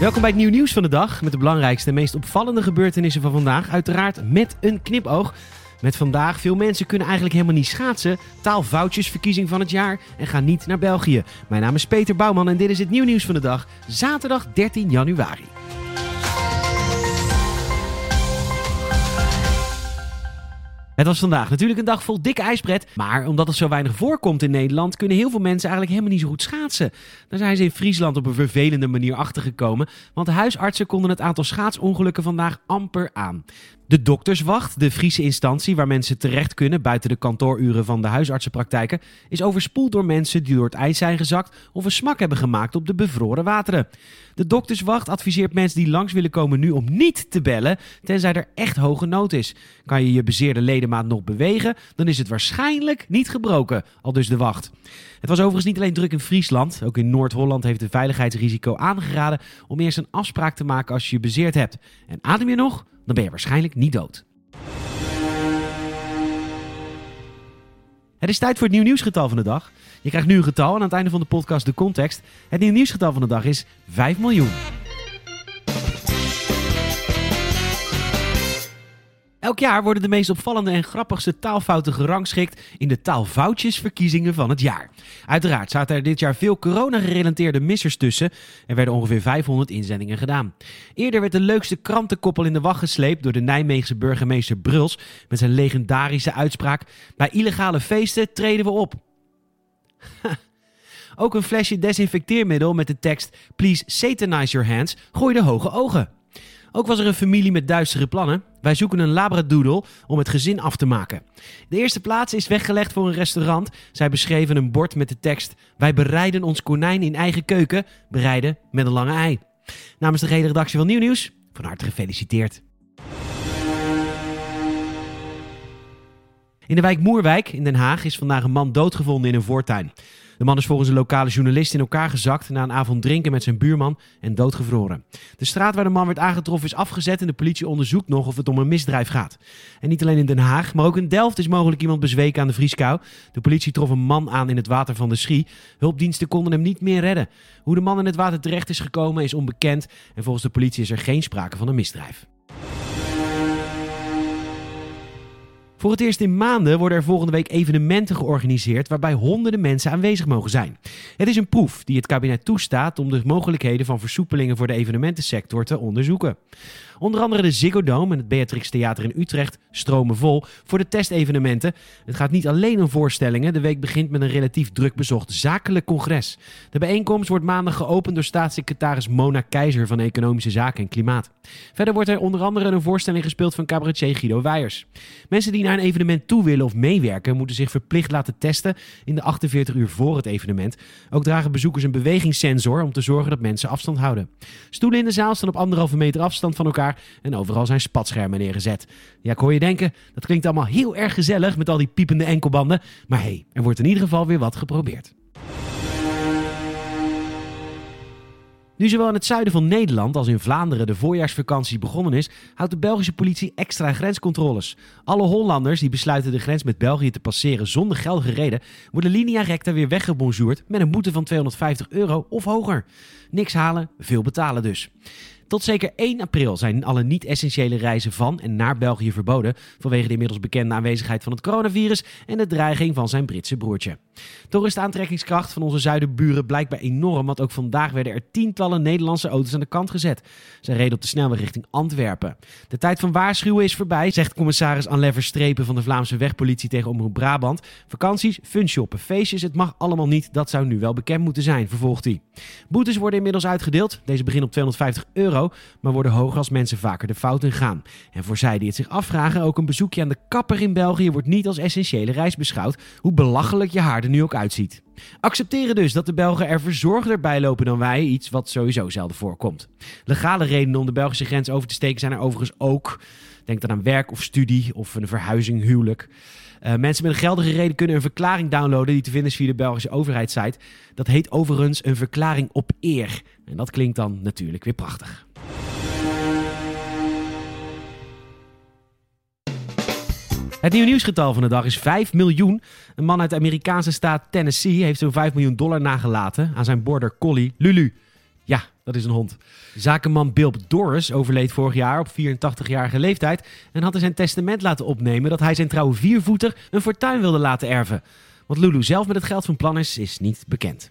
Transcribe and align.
Welkom 0.00 0.20
bij 0.20 0.30
het 0.30 0.38
nieuw 0.38 0.50
nieuws 0.50 0.72
van 0.72 0.82
de 0.82 0.88
dag 0.88 1.22
met 1.22 1.32
de 1.32 1.38
belangrijkste 1.38 1.88
en 1.88 1.94
meest 1.94 2.14
opvallende 2.14 2.62
gebeurtenissen 2.62 3.22
van 3.22 3.32
vandaag. 3.32 3.68
Uiteraard 3.68 4.30
met 4.30 4.56
een 4.60 4.82
knipoog. 4.82 5.34
Met 5.80 5.96
vandaag, 5.96 6.40
veel 6.40 6.54
mensen 6.54 6.86
kunnen 6.86 7.06
eigenlijk 7.06 7.36
helemaal 7.36 7.56
niet 7.56 7.66
schaatsen. 7.66 8.18
Taalfoutjes, 8.40 9.10
verkiezing 9.10 9.48
van 9.48 9.60
het 9.60 9.70
jaar 9.70 10.00
en 10.18 10.26
gaan 10.26 10.44
niet 10.44 10.66
naar 10.66 10.78
België. 10.78 11.24
Mijn 11.48 11.62
naam 11.62 11.74
is 11.74 11.86
Peter 11.86 12.16
Bouwman 12.16 12.48
en 12.48 12.56
dit 12.56 12.70
is 12.70 12.78
het 12.78 12.90
nieuw 12.90 13.04
nieuws 13.04 13.24
van 13.24 13.34
de 13.34 13.40
dag, 13.40 13.66
zaterdag 13.88 14.46
13 14.52 14.90
januari. 14.90 15.44
Het 20.96 21.06
was 21.06 21.18
vandaag 21.18 21.50
natuurlijk 21.50 21.78
een 21.78 21.84
dag 21.84 22.02
vol 22.02 22.22
dikke 22.22 22.42
ijsbret. 22.42 22.86
Maar 22.94 23.26
omdat 23.26 23.46
het 23.46 23.56
zo 23.56 23.68
weinig 23.68 23.94
voorkomt 23.94 24.42
in 24.42 24.50
Nederland, 24.50 24.96
kunnen 24.96 25.16
heel 25.16 25.30
veel 25.30 25.40
mensen 25.40 25.70
eigenlijk 25.70 25.90
helemaal 25.90 26.12
niet 26.12 26.20
zo 26.20 26.28
goed 26.28 26.42
schaatsen. 26.42 26.90
Daar 27.28 27.38
zijn 27.38 27.56
ze 27.56 27.62
in 27.62 27.70
Friesland 27.70 28.16
op 28.16 28.26
een 28.26 28.34
vervelende 28.34 28.86
manier 28.86 29.14
achtergekomen. 29.14 29.88
Want 30.14 30.28
huisartsen 30.28 30.86
konden 30.86 31.10
het 31.10 31.20
aantal 31.20 31.44
schaatsongelukken 31.44 32.22
vandaag 32.22 32.60
amper 32.66 33.10
aan. 33.12 33.44
De 33.88 34.02
dokterswacht, 34.02 34.80
de 34.80 34.90
Friese 34.90 35.22
instantie 35.22 35.76
waar 35.76 35.86
mensen 35.86 36.18
terecht 36.18 36.54
kunnen 36.54 36.82
buiten 36.82 37.08
de 37.08 37.16
kantooruren 37.16 37.84
van 37.84 38.02
de 38.02 38.08
huisartsenpraktijken, 38.08 39.00
is 39.28 39.42
overspoeld 39.42 39.92
door 39.92 40.04
mensen 40.04 40.42
die 40.42 40.54
door 40.54 40.64
het 40.64 40.74
ijs 40.74 40.98
zijn 40.98 41.18
gezakt 41.18 41.56
of 41.72 41.84
een 41.84 41.90
smak 41.90 42.18
hebben 42.18 42.38
gemaakt 42.38 42.74
op 42.74 42.86
de 42.86 42.94
bevroren 42.94 43.44
wateren. 43.44 43.88
De 44.34 44.46
dokterswacht 44.46 45.08
adviseert 45.08 45.52
mensen 45.52 45.80
die 45.80 45.90
langs 45.90 46.12
willen 46.12 46.30
komen 46.30 46.60
nu 46.60 46.70
om 46.70 46.84
niet 46.90 47.30
te 47.30 47.42
bellen, 47.42 47.78
tenzij 48.02 48.32
er 48.32 48.48
echt 48.54 48.76
hoge 48.76 49.06
nood 49.06 49.32
is. 49.32 49.54
Kan 49.84 50.02
je 50.02 50.12
je 50.12 50.22
bezeerde 50.22 50.60
ledemaat 50.60 51.06
nog 51.06 51.24
bewegen, 51.24 51.74
dan 51.94 52.08
is 52.08 52.18
het 52.18 52.28
waarschijnlijk 52.28 53.06
niet 53.08 53.28
gebroken, 53.28 53.82
al 54.02 54.12
dus 54.12 54.28
de 54.28 54.36
wacht. 54.36 54.70
Het 55.20 55.28
was 55.28 55.38
overigens 55.38 55.64
niet 55.64 55.76
alleen 55.76 55.92
druk 55.92 56.12
in 56.12 56.20
Friesland. 56.20 56.80
Ook 56.84 56.98
in 56.98 57.10
Noord-Holland 57.10 57.64
heeft 57.64 57.80
het 57.80 57.90
veiligheidsrisico 57.90 58.76
aangeraden 58.76 59.40
om 59.66 59.80
eerst 59.80 59.98
een 59.98 60.08
afspraak 60.10 60.56
te 60.56 60.64
maken 60.64 60.94
als 60.94 61.10
je 61.10 61.16
je 61.16 61.22
bezeerd 61.22 61.54
hebt. 61.54 61.76
En 62.06 62.18
adem 62.22 62.48
je 62.48 62.56
nog? 62.56 62.84
Dan 63.06 63.14
ben 63.14 63.24
je 63.24 63.30
waarschijnlijk 63.30 63.74
niet 63.74 63.92
dood. 63.92 64.24
Het 68.18 68.28
is 68.28 68.38
tijd 68.38 68.58
voor 68.58 68.66
het 68.66 68.76
nieuw 68.76 68.84
nieuwsgetal 68.84 69.28
van 69.28 69.36
de 69.36 69.42
dag. 69.42 69.72
Je 70.02 70.08
krijgt 70.08 70.28
nu 70.28 70.36
een 70.36 70.42
getal 70.42 70.68
en 70.68 70.74
aan 70.74 70.82
het 70.82 70.92
einde 70.92 71.10
van 71.10 71.20
de 71.20 71.26
podcast 71.26 71.66
de 71.66 71.74
context. 71.74 72.22
Het 72.48 72.60
nieuw 72.60 72.72
nieuwsgetal 72.72 73.12
van 73.12 73.22
de 73.22 73.28
dag 73.28 73.44
is 73.44 73.64
5 73.90 74.18
miljoen. 74.18 74.50
Elk 79.46 79.58
jaar 79.58 79.82
worden 79.82 80.02
de 80.02 80.08
meest 80.08 80.30
opvallende 80.30 80.70
en 80.70 80.84
grappigste 80.84 81.38
taalfouten 81.38 81.92
gerangschikt 81.92 82.60
in 82.78 82.88
de 82.88 83.02
taalfoutjesverkiezingen 83.02 84.34
van 84.34 84.50
het 84.50 84.60
jaar. 84.60 84.90
Uiteraard 85.26 85.70
zaten 85.70 85.96
er 85.96 86.02
dit 86.02 86.18
jaar 86.18 86.34
veel 86.34 86.58
corona-gerelateerde 86.58 87.60
missers 87.60 87.96
tussen. 87.96 88.30
Er 88.66 88.74
werden 88.74 88.94
ongeveer 88.94 89.20
500 89.20 89.70
inzendingen 89.70 90.18
gedaan. 90.18 90.54
Eerder 90.94 91.20
werd 91.20 91.32
de 91.32 91.40
leukste 91.40 91.76
krantenkoppel 91.76 92.44
in 92.44 92.52
de 92.52 92.60
wacht 92.60 92.78
gesleept 92.78 93.22
door 93.22 93.32
de 93.32 93.40
Nijmeegse 93.40 93.96
burgemeester 93.96 94.56
Bruls 94.56 94.98
met 95.28 95.38
zijn 95.38 95.54
legendarische 95.54 96.32
uitspraak: 96.32 96.82
Bij 97.16 97.28
illegale 97.30 97.80
feesten 97.80 98.32
treden 98.32 98.64
we 98.64 98.70
op. 98.70 98.94
Ook 101.16 101.34
een 101.34 101.42
flesje 101.42 101.78
desinfecteermiddel 101.78 102.72
met 102.72 102.86
de 102.86 102.98
tekst 102.98 103.36
Please 103.56 103.82
satanize 103.86 104.52
your 104.52 104.74
hands 104.74 104.96
gooide 105.12 105.42
hoge 105.42 105.70
ogen. 105.70 106.15
Ook 106.76 106.86
was 106.86 106.98
er 106.98 107.06
een 107.06 107.14
familie 107.14 107.52
met 107.52 107.68
duistere 107.68 108.06
plannen. 108.06 108.42
Wij 108.60 108.74
zoeken 108.74 108.98
een 108.98 109.12
labradoodle 109.12 109.84
om 110.06 110.18
het 110.18 110.28
gezin 110.28 110.60
af 110.60 110.76
te 110.76 110.86
maken. 110.86 111.22
De 111.68 111.76
eerste 111.76 112.00
plaats 112.00 112.34
is 112.34 112.48
weggelegd 112.48 112.92
voor 112.92 113.06
een 113.06 113.14
restaurant. 113.14 113.70
Zij 113.92 114.08
beschreven 114.08 114.56
een 114.56 114.70
bord 114.70 114.94
met 114.94 115.08
de 115.08 115.18
tekst: 115.18 115.54
Wij 115.76 115.94
bereiden 115.94 116.42
ons 116.42 116.62
konijn 116.62 117.02
in 117.02 117.14
eigen 117.14 117.44
keuken, 117.44 117.86
bereiden 118.08 118.58
met 118.70 118.86
een 118.86 118.92
lange 118.92 119.12
ei. 119.12 119.38
Namens 119.98 120.22
de 120.22 120.28
hele 120.28 120.46
redactie 120.46 120.78
van 120.78 120.86
Nieuw 120.86 120.98
Nieuws, 120.98 121.30
van 121.52 121.64
harte 121.64 121.84
gefeliciteerd. 121.84 122.62
In 126.66 126.74
de 126.74 126.80
wijk 126.80 127.00
Moerwijk 127.00 127.52
in 127.52 127.64
Den 127.64 127.74
Haag 127.74 128.04
is 128.04 128.16
vandaag 128.16 128.44
een 128.44 128.50
man 128.50 128.72
doodgevonden 128.72 129.30
in 129.30 129.36
een 129.36 129.42
voortuin. 129.42 129.92
De 130.38 130.44
man 130.44 130.56
is 130.56 130.66
volgens 130.66 130.88
een 130.88 130.94
lokale 130.94 131.30
journalist 131.30 131.74
in 131.74 131.80
elkaar 131.80 132.10
gezakt 132.10 132.48
na 132.48 132.62
een 132.62 132.72
avond 132.72 133.02
drinken 133.02 133.32
met 133.32 133.42
zijn 133.42 133.58
buurman 133.58 133.98
en 134.20 134.34
doodgevroren. 134.34 135.04
De 135.36 135.44
straat 135.44 135.74
waar 135.74 135.84
de 135.84 135.90
man 135.90 136.06
werd 136.06 136.18
aangetroffen 136.18 136.68
is 136.68 136.74
afgezet 136.74 137.20
en 137.20 137.26
de 137.26 137.32
politie 137.32 137.68
onderzoekt 137.68 138.08
nog 138.08 138.26
of 138.26 138.36
het 138.36 138.48
om 138.48 138.58
een 138.58 138.68
misdrijf 138.68 139.08
gaat. 139.08 139.38
En 139.80 139.88
niet 139.88 140.02
alleen 140.02 140.18
in 140.18 140.26
Den 140.26 140.38
Haag, 140.38 140.74
maar 140.74 140.84
ook 140.84 140.96
in 140.96 141.08
Delft 141.08 141.38
is 141.38 141.48
mogelijk 141.48 141.80
iemand 141.82 142.00
bezweken 142.00 142.40
aan 142.42 142.48
de 142.48 142.54
vrieskou. 142.54 143.00
De 143.32 143.40
politie 143.40 143.72
trof 143.72 143.90
een 143.90 143.98
man 143.98 144.30
aan 144.30 144.50
in 144.50 144.56
het 144.56 144.66
water 144.66 144.94
van 144.94 145.08
de 145.08 145.16
Schie. 145.16 145.46
Hulpdiensten 145.78 146.28
konden 146.28 146.52
hem 146.52 146.62
niet 146.62 146.80
meer 146.80 147.00
redden. 147.00 147.28
Hoe 147.62 147.74
de 147.74 147.80
man 147.80 147.98
in 147.98 148.06
het 148.06 148.16
water 148.16 148.40
terecht 148.40 148.68
is 148.68 148.80
gekomen 148.80 149.24
is 149.24 149.34
onbekend 149.34 149.86
en 150.14 150.22
volgens 150.22 150.44
de 150.44 150.50
politie 150.50 150.82
is 150.82 150.90
er 150.90 150.98
geen 150.98 151.22
sprake 151.22 151.56
van 151.56 151.68
een 151.68 151.74
misdrijf. 151.74 152.26
Voor 155.78 155.90
het 155.90 156.00
eerst 156.00 156.20
in 156.20 156.36
maanden 156.36 156.78
worden 156.78 156.98
er 156.98 157.04
volgende 157.04 157.32
week 157.32 157.50
evenementen 157.50 158.16
georganiseerd 158.16 158.88
waarbij 158.88 159.12
honderden 159.12 159.60
mensen 159.60 159.90
aanwezig 159.90 160.26
mogen 160.26 160.50
zijn. 160.50 160.78
Het 161.16 161.28
is 161.28 161.36
een 161.36 161.48
proef 161.48 161.84
die 161.84 161.96
het 161.96 162.06
kabinet 162.06 162.44
toestaat 162.44 162.98
om 162.98 163.10
de 163.10 163.20
mogelijkheden 163.24 163.86
van 163.86 164.00
versoepelingen 164.00 164.56
voor 164.56 164.66
de 164.66 164.72
evenementensector 164.72 165.64
te 165.64 165.78
onderzoeken. 165.78 166.36
Onder 166.98 167.20
andere 167.20 167.42
de 167.42 167.50
Ziggo 167.50 167.82
Dome 167.82 168.12
en 168.12 168.18
het 168.18 168.28
Beatrix 168.28 168.70
Theater 168.70 169.04
in 169.04 169.20
Utrecht 169.20 169.58
stromen 169.70 170.16
vol 170.16 170.44
voor 170.64 170.78
de 170.78 170.88
testevenementen. 170.88 171.74
Het 172.04 172.16
gaat 172.16 172.30
niet 172.30 172.48
alleen 172.48 172.80
om 172.80 172.88
voorstellingen. 172.88 173.52
De 173.52 173.60
week 173.60 173.80
begint 173.80 174.10
met 174.10 174.20
een 174.20 174.28
relatief 174.28 174.70
druk 174.72 174.94
bezocht 174.94 175.32
zakelijk 175.32 175.84
congres. 175.84 176.38
De 176.70 176.78
bijeenkomst 176.78 177.28
wordt 177.28 177.44
maandag 177.44 177.76
geopend 177.76 178.14
door 178.14 178.24
staatssecretaris 178.24 179.08
Mona 179.08 179.40
Keizer 179.40 179.86
van 179.86 180.00
Economische 180.00 180.50
Zaken 180.50 180.82
en 180.82 180.88
Klimaat. 180.88 181.30
Verder 181.72 181.94
wordt 181.94 182.08
er 182.08 182.18
onder 182.18 182.40
andere 182.40 182.70
een 182.70 182.82
voorstelling 182.82 183.24
gespeeld 183.24 183.54
van 183.54 183.66
cabaretier 183.66 184.16
Guido 184.16 184.42
Weijers. 184.42 184.86
Mensen 185.28 185.52
die 185.52 185.62
naar 185.62 185.78
een 185.78 185.84
evenement 185.84 186.28
toe 186.28 186.44
willen 186.44 186.64
of 186.64 186.74
meewerken, 186.74 187.36
moeten 187.36 187.56
zich 187.56 187.70
verplicht 187.70 188.10
laten 188.10 188.38
testen 188.38 188.74
in 189.04 189.14
de 189.14 189.22
48 189.22 189.74
uur 189.74 189.88
voor 189.88 190.16
het 190.16 190.26
evenement. 190.26 190.76
Ook 191.10 191.22
dragen 191.22 191.52
bezoekers 191.52 191.84
een 191.84 191.90
bewegingssensor 191.90 192.82
om 192.82 192.92
te 192.92 193.00
zorgen 193.00 193.30
dat 193.30 193.40
mensen 193.40 193.68
afstand 193.68 193.98
houden. 193.98 194.28
Stoelen 194.70 194.98
in 194.98 195.04
de 195.04 195.10
zaal 195.10 195.34
staan 195.34 195.48
op 195.48 195.56
anderhalve 195.56 195.96
meter 195.96 196.20
afstand 196.20 196.56
van 196.56 196.66
elkaar 196.66 196.85
en 197.22 197.36
overal 197.36 197.66
zijn 197.66 197.80
spatschermen 197.80 198.38
neergezet. 198.38 198.86
Ja, 199.22 199.32
ik 199.32 199.38
hoor 199.38 199.52
je 199.52 199.58
denken, 199.58 199.92
dat 200.14 200.26
klinkt 200.26 200.44
allemaal 200.44 200.64
heel 200.64 200.96
erg 200.96 201.14
gezellig 201.14 201.56
met 201.56 201.68
al 201.68 201.78
die 201.78 201.86
piepende 201.86 202.24
enkelbanden. 202.24 202.80
Maar 203.06 203.22
hey, 203.22 203.46
er 203.52 203.62
wordt 203.62 203.78
in 203.78 203.86
ieder 203.86 204.02
geval 204.02 204.26
weer 204.26 204.38
wat 204.38 204.56
geprobeerd. 204.56 205.14
Nu 208.76 208.88
zowel 208.88 209.08
in 209.08 209.14
het 209.14 209.24
zuiden 209.24 209.52
van 209.52 209.68
Nederland 209.68 210.16
als 210.16 210.28
in 210.28 210.38
Vlaanderen 210.38 210.86
de 210.86 210.94
voorjaarsvakantie 210.94 211.78
begonnen 211.78 212.12
is, 212.12 212.30
houdt 212.54 212.72
de 212.72 212.78
Belgische 212.78 213.12
politie 213.12 213.52
extra 213.54 213.92
grenscontroles. 213.92 214.76
Alle 215.04 215.22
Hollanders 215.22 215.80
die 215.80 215.88
besluiten 215.88 216.32
de 216.32 216.38
grens 216.38 216.62
met 216.62 216.78
België 216.78 217.10
te 217.10 217.20
passeren 217.20 217.66
zonder 217.66 217.96
geldige 217.96 218.30
reden, 218.30 218.60
worden 218.92 219.10
linea 219.10 219.42
recta 219.42 219.72
weer 219.72 219.88
weggebonjourd 219.88 220.62
met 220.68 220.80
een 220.80 220.90
boete 220.90 221.12
van 221.12 221.24
250 221.24 221.86
euro 221.90 222.26
of 222.28 222.44
hoger. 222.44 222.84
Niks 223.30 223.54
halen, 223.54 223.90
veel 223.98 224.22
betalen 224.22 224.62
dus. 224.62 224.90
Tot 225.48 225.62
zeker 225.62 225.90
1 225.96 226.20
april 226.20 226.56
zijn 226.56 226.84
alle 226.84 227.02
niet-essentiële 227.02 227.76
reizen 227.76 228.12
van 228.12 228.40
en 228.40 228.56
naar 228.56 228.78
België 228.78 229.12
verboden 229.12 229.54
vanwege 229.78 230.06
de 230.06 230.12
inmiddels 230.12 230.40
bekende 230.40 230.74
aanwezigheid 230.74 231.22
van 231.22 231.32
het 231.32 231.40
coronavirus 231.40 232.04
en 232.26 232.36
de 232.36 232.46
dreiging 232.46 232.94
van 232.94 233.08
zijn 233.08 233.26
Britse 233.26 233.56
broertje. 233.56 233.98
Toch 234.48 234.66
is 234.66 234.74
de 234.74 234.80
aantrekkingskracht 234.80 235.52
van 235.52 235.62
onze 235.62 235.78
zuidenburen 235.78 236.46
blijkbaar 236.46 236.78
enorm, 236.78 237.26
want 237.26 237.40
ook 237.40 237.50
vandaag 237.50 237.92
werden 237.92 238.12
er 238.12 238.30
tientallen 238.30 238.82
Nederlandse 238.82 239.28
auto's 239.28 239.54
aan 239.54 239.60
de 239.60 239.66
kant 239.66 239.90
gezet. 239.90 240.22
Ze 240.60 240.72
reden 240.72 240.92
op 240.92 241.00
de 241.00 241.06
snelweg 241.06 241.40
richting 241.40 241.66
Antwerpen. 241.70 242.36
De 242.68 242.78
tijd 242.78 243.00
van 243.00 243.12
waarschuwen 243.12 243.64
is 243.64 243.76
voorbij, 243.76 244.10
zegt 244.10 244.34
commissaris 244.34 244.86
Anne 244.86 245.12
Verstrepen 245.12 245.64
van 245.64 245.74
de 245.74 245.82
Vlaamse 245.82 246.16
wegpolitie 246.16 246.68
tegen 246.68 246.90
Omroep 246.90 247.12
Brabant. 247.12 247.60
Vakanties, 247.86 248.38
funshoppen, 248.42 248.98
feestjes, 248.98 249.42
het 249.42 249.54
mag 249.54 249.74
allemaal 249.78 250.08
niet, 250.08 250.32
dat 250.32 250.50
zou 250.50 250.66
nu 250.66 250.78
wel 250.78 250.92
bekend 250.92 251.24
moeten 251.24 251.42
zijn, 251.42 251.68
vervolgt 251.68 252.04
hij. 252.04 252.20
Boetes 252.68 252.96
worden 252.96 253.16
inmiddels 253.16 253.46
uitgedeeld, 253.46 254.00
deze 254.04 254.24
beginnen 254.24 254.46
op 254.46 254.52
250 254.52 255.04
maar 255.80 255.92
worden 255.92 256.12
hoger 256.12 256.38
als 256.38 256.50
mensen 256.50 256.78
vaker 256.78 257.08
de 257.08 257.14
fout 257.14 257.44
in 257.44 257.52
gaan. 257.52 257.82
En 258.12 258.24
voor 258.24 258.36
zij 258.36 258.58
die 258.58 258.66
het 258.66 258.76
zich 258.76 258.88
afvragen, 258.88 259.42
ook 259.42 259.58
een 259.58 259.66
bezoekje 259.66 260.02
aan 260.02 260.08
de 260.08 260.16
kapper 260.28 260.60
in 260.60 260.72
België 260.72 261.10
wordt 261.10 261.26
niet 261.26 261.46
als 261.46 261.58
essentiële 261.58 262.12
reis 262.12 262.36
beschouwd, 262.36 262.78
hoe 262.98 263.12
belachelijk 263.12 263.70
je 263.70 263.80
haar 263.80 264.02
er 264.02 264.08
nu 264.08 264.22
ook 264.22 264.34
uitziet. 264.34 264.82
Accepteren 265.20 265.74
dus 265.74 265.92
dat 265.92 266.06
de 266.06 266.14
Belgen 266.14 266.48
er 266.48 266.60
verzorgder 266.60 267.20
bij 267.20 267.40
lopen 267.40 267.64
dan 267.64 267.78
wij, 267.78 268.02
iets 268.02 268.30
wat 268.30 268.48
sowieso 268.48 268.90
zelden 268.90 269.16
voorkomt. 269.16 269.68
Legale 270.04 270.44
redenen 270.44 270.80
om 270.80 270.86
de 270.86 270.92
Belgische 270.92 271.24
grens 271.24 271.50
over 271.50 271.68
te 271.68 271.74
steken 271.74 272.00
zijn 272.00 272.12
er 272.12 272.18
overigens 272.18 272.58
ook. 272.58 273.00
Denk 273.44 273.60
dan 273.60 273.70
aan 273.70 273.82
werk 273.82 274.12
of 274.12 274.22
studie 274.22 274.74
of 274.74 274.94
een 274.94 275.08
verhuizing, 275.08 275.62
huwelijk. 275.62 276.08
Uh, 276.62 276.74
mensen 276.74 277.04
met 277.04 277.12
een 277.12 277.18
geldige 277.18 277.50
reden 277.50 277.76
kunnen 277.76 277.96
een 277.96 278.02
verklaring 278.02 278.50
downloaden 278.50 278.94
die 278.94 279.02
te 279.02 279.10
vinden 279.10 279.30
is 279.30 279.36
via 279.36 279.46
de 279.46 279.54
Belgische 279.54 279.90
overheidssite. 279.90 280.58
Dat 280.94 281.06
heet 281.06 281.30
overigens 281.30 281.84
een 281.84 281.96
verklaring 281.96 282.48
op 282.52 282.70
eer. 282.80 283.22
En 283.44 283.56
dat 283.56 283.70
klinkt 283.70 283.96
dan 283.96 284.22
natuurlijk 284.22 284.64
weer 284.64 284.74
prachtig. 284.74 285.25
Het 290.66 290.74
nieuwe 290.74 290.90
nieuwsgetal 290.90 291.32
van 291.32 291.42
de 291.42 291.48
dag 291.48 291.64
is 291.64 291.78
5 291.78 292.12
miljoen. 292.12 292.62
Een 292.96 293.04
man 293.04 293.20
uit 293.20 293.30
de 293.30 293.36
Amerikaanse 293.36 293.92
staat 293.92 294.26
Tennessee 294.30 294.82
heeft 294.82 294.98
zo'n 294.98 295.12
5 295.12 295.34
miljoen 295.34 295.56
dollar 295.56 295.80
nagelaten 295.80 296.52
aan 296.54 296.64
zijn 296.64 296.82
border 296.82 297.14
collie 297.18 297.52
Lulu. 297.58 297.94
Ja, 298.44 298.64
dat 298.84 298.94
is 298.94 299.04
een 299.04 299.10
hond. 299.10 299.36
Zakenman 299.74 300.32
Bilb 300.32 300.56
Doris 300.68 301.12
overleed 301.12 301.52
vorig 301.52 301.74
jaar 301.74 302.00
op 302.00 302.08
84-jarige 302.08 302.98
leeftijd 302.98 303.48
en 303.72 303.82
had 303.82 303.94
in 303.94 304.00
zijn 304.00 304.14
testament 304.14 304.62
laten 304.62 304.86
opnemen 304.86 305.30
dat 305.30 305.40
hij 305.40 305.54
zijn 305.54 305.68
trouwe 305.68 305.94
viervoeter 305.94 306.56
een 306.70 306.80
fortuin 306.80 307.20
wilde 307.20 307.38
laten 307.38 307.68
erven. 307.68 308.02
Wat 308.46 308.58
Lulu 308.58 308.82
zelf 308.82 309.06
met 309.06 309.16
het 309.16 309.24
geld 309.24 309.44
van 309.44 309.56
plan 309.56 309.78
is, 309.78 309.98
is 309.98 310.18
niet 310.18 310.44
bekend. 310.46 310.90